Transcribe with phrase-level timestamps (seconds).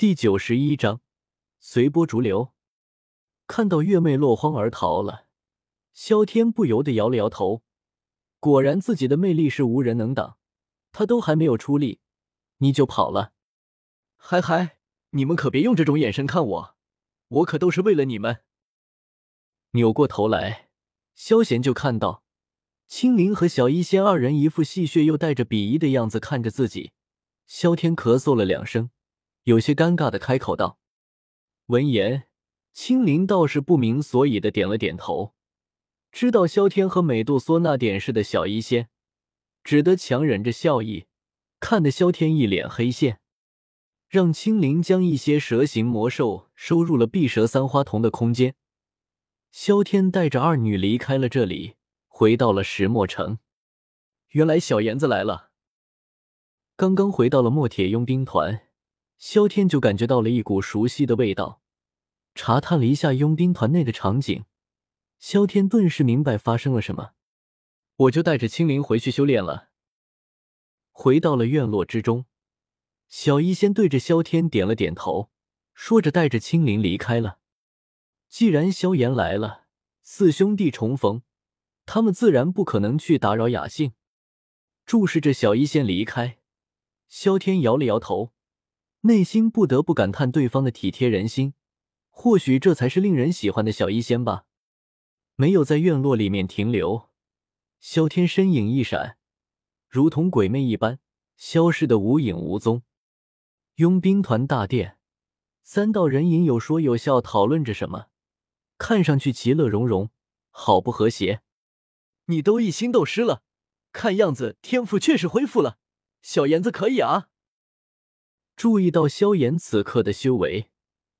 [0.00, 1.02] 第九十一章
[1.58, 2.54] 随波逐流。
[3.46, 5.26] 看到月妹落荒而逃了，
[5.92, 7.62] 萧天不由得摇了摇头。
[8.38, 10.38] 果然，自己的魅力是无人能挡。
[10.90, 12.00] 他都还没有出力，
[12.60, 13.34] 你就跑了？
[14.16, 14.78] 嗨嗨，
[15.10, 16.76] 你们可别用这种眼神看我，
[17.28, 18.42] 我可都是为了你们。
[19.72, 20.70] 扭过头来，
[21.14, 22.24] 萧贤就看到
[22.86, 26.92] 青灵和小医仙二人一副戏谑又带着鄙夷的样子看着自己。
[27.46, 28.88] 萧天咳嗽了两声。
[29.44, 30.78] 有些尴尬的开口道
[31.66, 32.28] ：“闻言，
[32.72, 35.34] 青灵倒是不明所以的点了点头，
[36.12, 38.88] 知道萧天和美杜莎那点事的小医仙，
[39.64, 41.06] 只得强忍着笑意，
[41.58, 43.20] 看得萧天一脸黑线，
[44.08, 48.54] 让青灵将一些蛇形魔兽收入了碧蛇三花瞳的空间。
[49.50, 51.74] 萧天带着二女离开了这里，
[52.06, 53.38] 回到了石墨城。
[54.28, 55.50] 原来小妍子来了，
[56.76, 58.66] 刚刚回到了墨铁佣兵团。”
[59.20, 61.60] 萧天就感觉到了一股熟悉的味道，
[62.34, 64.46] 查探了一下佣兵团内的场景，
[65.18, 67.12] 萧天顿时明白发生了什么。
[67.96, 69.68] 我就带着青灵回去修炼了。
[70.90, 72.24] 回到了院落之中，
[73.08, 75.30] 小医仙对着萧天点了点头，
[75.74, 77.40] 说着带着青灵离开了。
[78.26, 79.66] 既然萧炎来了，
[80.02, 81.20] 四兄弟重逢，
[81.84, 83.92] 他们自然不可能去打扰雅兴。
[84.86, 86.38] 注视着小医仙离开，
[87.06, 88.32] 萧天摇了摇头。
[89.02, 91.54] 内心不得不感叹对方的体贴人心，
[92.10, 94.44] 或许这才是令人喜欢的小医仙吧。
[95.36, 97.08] 没有在院落里面停留，
[97.78, 99.16] 萧天身影一闪，
[99.88, 100.98] 如同鬼魅一般
[101.38, 102.82] 消失的无影无踪。
[103.76, 104.98] 佣兵团大殿，
[105.62, 108.08] 三道人影有说有笑讨论着什么，
[108.76, 110.10] 看上去其乐融融，
[110.50, 111.40] 好不和谐。
[112.26, 113.42] 你都一星斗师了，
[113.92, 115.78] 看样子天赋确实恢复了，
[116.20, 117.29] 小妍子可以啊。
[118.60, 120.70] 注意到萧炎此刻的修为，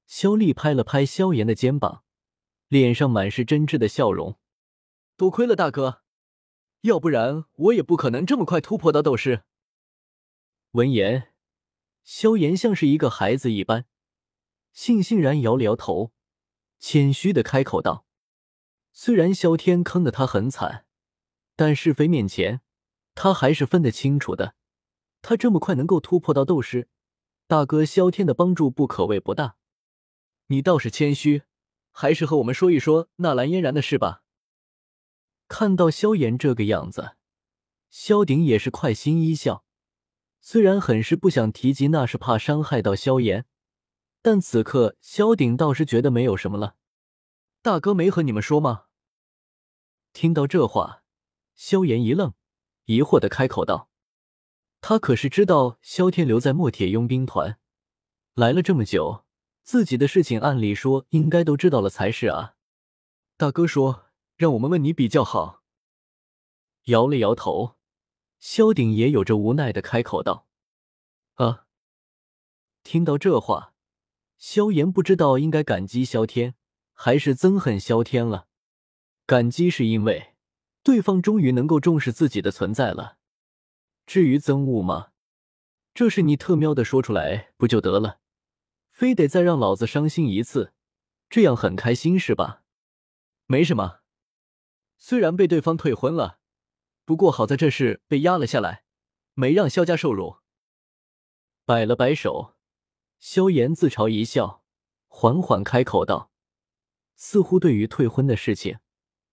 [0.06, 2.04] 萧丽拍了拍萧炎的肩膀，
[2.68, 4.38] 脸上满是真挚的笑容。
[5.16, 6.02] 多亏了大哥，
[6.82, 9.44] 要不然我也不可能这么快突破到斗师。
[10.72, 11.32] 闻言，
[12.04, 13.86] 萧炎像是一个孩子一般，
[14.76, 16.12] 悻悻然摇了摇头，
[16.78, 18.04] 谦虚的开口道
[18.92, 20.84] ：“虽然萧天坑的他很惨，
[21.56, 22.60] 但是非面前，
[23.14, 24.54] 他还是分得清楚的。
[25.22, 26.90] 他这么快能够突破到斗师。”
[27.50, 29.56] 大哥萧天的帮助不可谓不大，
[30.46, 31.42] 你倒是谦虚，
[31.90, 34.22] 还是和我们说一说纳兰嫣然的事吧。
[35.48, 37.16] 看到萧炎这个样子，
[37.88, 39.64] 萧鼎也是快心一笑，
[40.40, 43.44] 虽然很是不想提及，那是怕伤害到萧炎，
[44.22, 46.76] 但此刻萧鼎倒是觉得没有什么了。
[47.62, 48.84] 大哥没和你们说吗？
[50.12, 51.02] 听到这话，
[51.56, 52.32] 萧炎一愣，
[52.84, 53.89] 疑惑的开口道。
[54.80, 57.58] 他可是知道萧天留在墨铁佣兵团
[58.34, 59.24] 来了这么久，
[59.62, 62.54] 自己的事情按理说应该都知道了才是啊。
[63.36, 65.62] 大哥说让我们问你比较好。
[66.84, 67.76] 摇了摇头，
[68.38, 70.46] 萧鼎也有着无奈的开口道
[71.36, 71.66] ：“啊。”
[72.82, 73.74] 听到这话，
[74.38, 76.54] 萧炎不知道应该感激萧天
[76.94, 78.48] 还是憎恨萧天了。
[79.26, 80.34] 感激是因为
[80.82, 83.18] 对方终于能够重视自己的存在了。
[84.10, 85.12] 至于憎恶吗？
[85.94, 88.18] 这事你特喵的说出来不就得了？
[88.90, 90.72] 非得再让老子伤心一次，
[91.28, 92.64] 这样很开心是吧？
[93.46, 94.00] 没什么，
[94.98, 96.40] 虽然被对方退婚了，
[97.04, 98.82] 不过好在这事被压了下来，
[99.34, 100.38] 没让萧家受辱。
[101.64, 102.56] 摆了摆手，
[103.20, 104.64] 萧炎自嘲一笑，
[105.06, 106.32] 缓缓开口道
[107.14, 108.80] ：“似乎对于退婚的事情，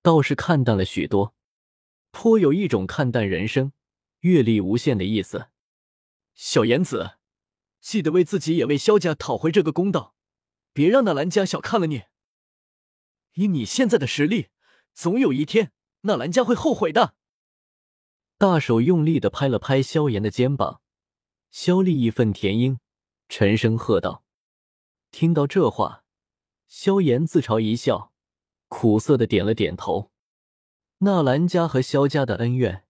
[0.04, 1.34] 倒是看淡了许多，
[2.12, 3.72] 颇有一种看淡人生。”
[4.22, 5.50] 阅历无限的意思，
[6.34, 7.18] 小言子，
[7.80, 10.16] 记得为自己也为萧家讨回这个公道，
[10.74, 12.04] 别让那兰家小看了你。
[13.34, 14.48] 以你现在的实力，
[14.94, 17.16] 总有一天那兰家会后悔的。
[18.40, 20.82] 大手用力的拍了拍萧炎的肩膀，
[21.52, 22.80] 萧丽义愤填膺，
[23.30, 24.24] 沉声喝道
[25.12, 26.04] ：“听到这话，
[26.68, 28.12] 萧炎自嘲一笑，
[28.68, 30.12] 苦涩的点了点头。
[31.00, 32.86] 纳兰家和萧家的恩怨。”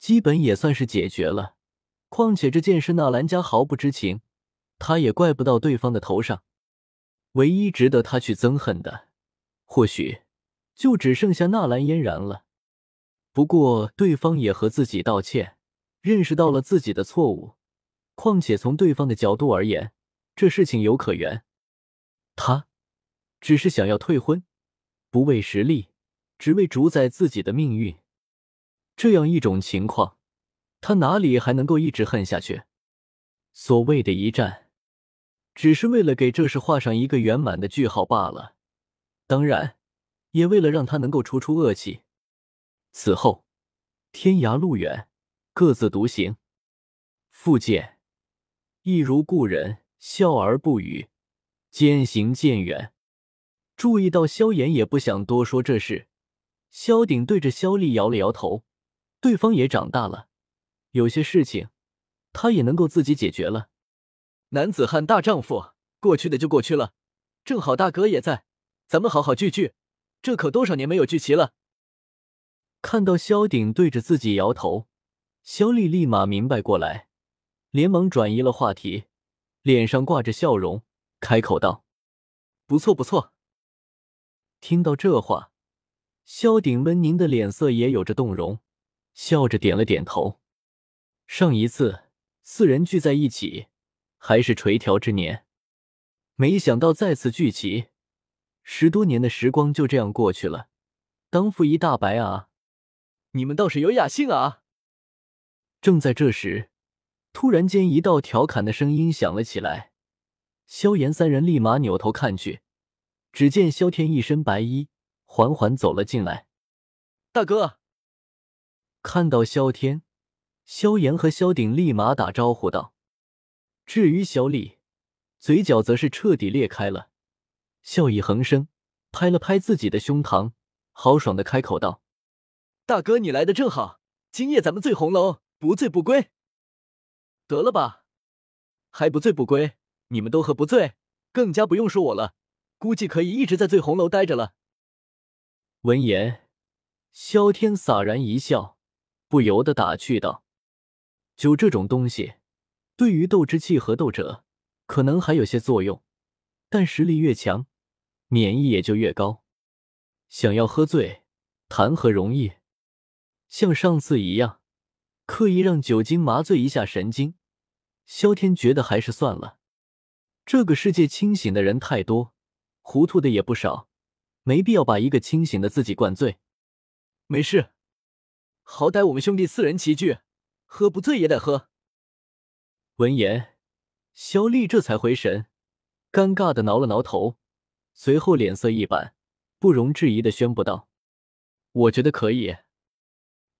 [0.00, 1.56] 基本也算是解决了，
[2.08, 4.22] 况且这件事纳兰家毫不知情，
[4.78, 6.42] 他也怪不到对方的头上。
[7.32, 9.08] 唯一值得他去憎恨的，
[9.66, 10.22] 或许
[10.74, 12.46] 就只剩下纳兰嫣然了。
[13.32, 15.58] 不过对方也和自己道歉，
[16.00, 17.56] 认识到了自己的错误。
[18.14, 19.92] 况且从对方的角度而言，
[20.34, 21.44] 这事情有可原。
[22.34, 22.66] 他
[23.40, 24.42] 只是想要退婚，
[25.10, 25.90] 不为实力，
[26.38, 27.96] 只为主宰自己的命运。
[29.00, 30.18] 这样一种情况，
[30.82, 32.64] 他哪里还能够一直恨下去？
[33.50, 34.68] 所谓的一战，
[35.54, 38.56] 只是为了给这事画上一个圆满的句号罢了。
[39.26, 39.78] 当然，
[40.32, 42.02] 也为了让他能够出出恶气。
[42.92, 43.46] 此后，
[44.12, 45.08] 天涯路远，
[45.54, 46.36] 各自独行。
[47.30, 47.98] 复见，
[48.82, 51.08] 一如故人，笑而不语，
[51.70, 52.92] 渐行渐远。
[53.78, 56.08] 注意到萧炎也不想多说这事，
[56.70, 58.62] 萧鼎对着萧丽摇了摇头。
[59.20, 60.28] 对方也长大了，
[60.92, 61.68] 有些事情
[62.32, 63.68] 他也能够自己解决了。
[64.50, 66.94] 男子汉大丈夫，过去的就过去了。
[67.44, 68.44] 正好大哥也在，
[68.88, 69.74] 咱们好好聚聚。
[70.22, 71.54] 这可多少年没有聚齐了。
[72.82, 74.88] 看到萧鼎对着自己摇头，
[75.42, 77.08] 萧丽立马明白过来，
[77.70, 79.04] 连忙转移了话题，
[79.62, 80.82] 脸上挂着笑容，
[81.20, 81.84] 开口道
[82.66, 83.32] ：“不错不错。”
[84.60, 85.52] 听到这话，
[86.24, 88.60] 萧鼎温宁的脸色也有着动容，
[89.12, 90.40] 笑着点了点头。
[91.26, 92.04] 上一次
[92.42, 93.68] 四人聚在一起，
[94.18, 95.46] 还是垂髫之年，
[96.34, 97.88] 没想到再次聚齐，
[98.62, 100.68] 十多年的时光就这样过去了，
[101.30, 102.48] 当父一大白啊！
[103.32, 104.62] 你们倒是有雅兴啊！
[105.80, 106.70] 正在这时，
[107.32, 109.92] 突然间一道调侃的声音响了起来。
[110.66, 112.60] 萧炎三人立马扭头看去，
[113.32, 114.88] 只见萧天一身白衣，
[115.24, 116.46] 缓缓走了进来。
[117.32, 117.79] 大哥，
[119.02, 120.02] 看到萧天，
[120.64, 122.94] 萧炎和萧鼎立马打招呼道。
[123.86, 124.78] 至于萧丽，
[125.38, 127.10] 嘴角则是彻底裂开了，
[127.82, 128.68] 笑意横生，
[129.10, 130.52] 拍了拍自己的胸膛，
[130.92, 132.02] 豪爽的开口道。
[132.84, 134.00] 大哥，你来的正好，
[134.30, 136.30] 今夜咱们醉红楼，不醉不归。
[137.46, 138.04] 得了吧，
[138.90, 139.76] 还不醉不归？
[140.08, 140.94] 你们都喝不醉，
[141.32, 142.34] 更加不用说我了，
[142.78, 144.54] 估计可以一直在醉红楼待着了。
[145.82, 146.48] 闻言，
[147.12, 148.76] 萧天洒然一笑，
[149.30, 150.42] 不由得打趣道
[151.38, 152.34] ：“酒这种东西，
[152.96, 154.44] 对于斗之气和斗者，
[154.86, 156.02] 可能还有些作用，
[156.68, 157.68] 但实力越强，
[158.26, 159.44] 免疫也就越高。
[160.28, 161.22] 想要喝醉，
[161.68, 162.54] 谈何容易？”
[163.48, 164.60] 像上次一样，
[165.26, 167.34] 刻意让酒精麻醉一下神经，
[168.06, 169.58] 萧天觉得还是算了。
[170.44, 172.34] 这个世界清醒的人太多，
[172.80, 173.88] 糊涂的也不少，
[174.42, 176.38] 没必要把一个清醒的自己灌醉。
[177.28, 177.70] 没事，
[178.72, 180.18] 好歹我们兄弟四人齐聚，
[180.64, 181.68] 喝不醉也得喝。
[182.98, 183.56] 闻言，
[184.14, 185.46] 萧丽这才回神，
[186.12, 187.36] 尴尬的挠了挠头，
[187.92, 189.16] 随后脸色一板，
[189.58, 190.88] 不容置疑的宣布道
[191.72, 192.58] ：“我觉得可以。”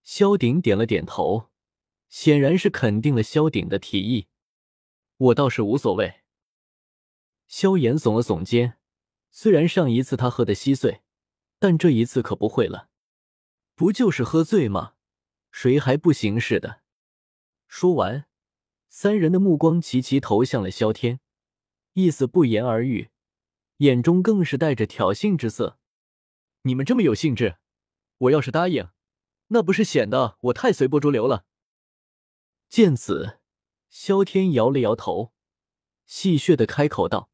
[0.04, 1.50] 萧鼎点了点头，
[2.08, 4.28] 显然是肯定了萧鼎的提议。
[5.16, 6.20] 我倒是无所谓。
[7.48, 8.78] 萧炎耸了耸肩，
[9.32, 11.02] 虽然上一次他喝的稀碎，
[11.58, 12.88] 但这一次可不会了。
[13.74, 14.94] 不就是喝醉吗？
[15.50, 16.82] 谁还不行似的？
[17.68, 18.26] 说完，
[18.88, 21.20] 三人的目光齐齐投向了萧天，
[21.92, 23.10] 意思不言而喻，
[23.78, 25.78] 眼中更是带着挑衅之色。
[26.62, 27.56] 你们这么有兴致，
[28.18, 28.90] 我要是答应。
[29.52, 31.44] 那不是显得我太随波逐流了？
[32.68, 33.40] 见此，
[33.88, 35.32] 萧天摇了摇头，
[36.06, 37.30] 戏谑的开口道，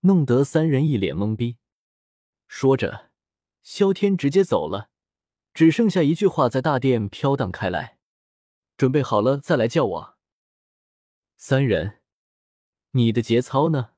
[0.00, 1.56] 弄得三人一脸懵逼。
[2.46, 3.10] 说着，
[3.62, 4.89] 萧天直接走了，
[5.52, 7.98] 只剩下一句话在大殿飘荡开来
[8.76, 10.16] ：“准备好了再来叫我。”
[11.36, 12.00] 三人，
[12.92, 13.90] 你的节操呢？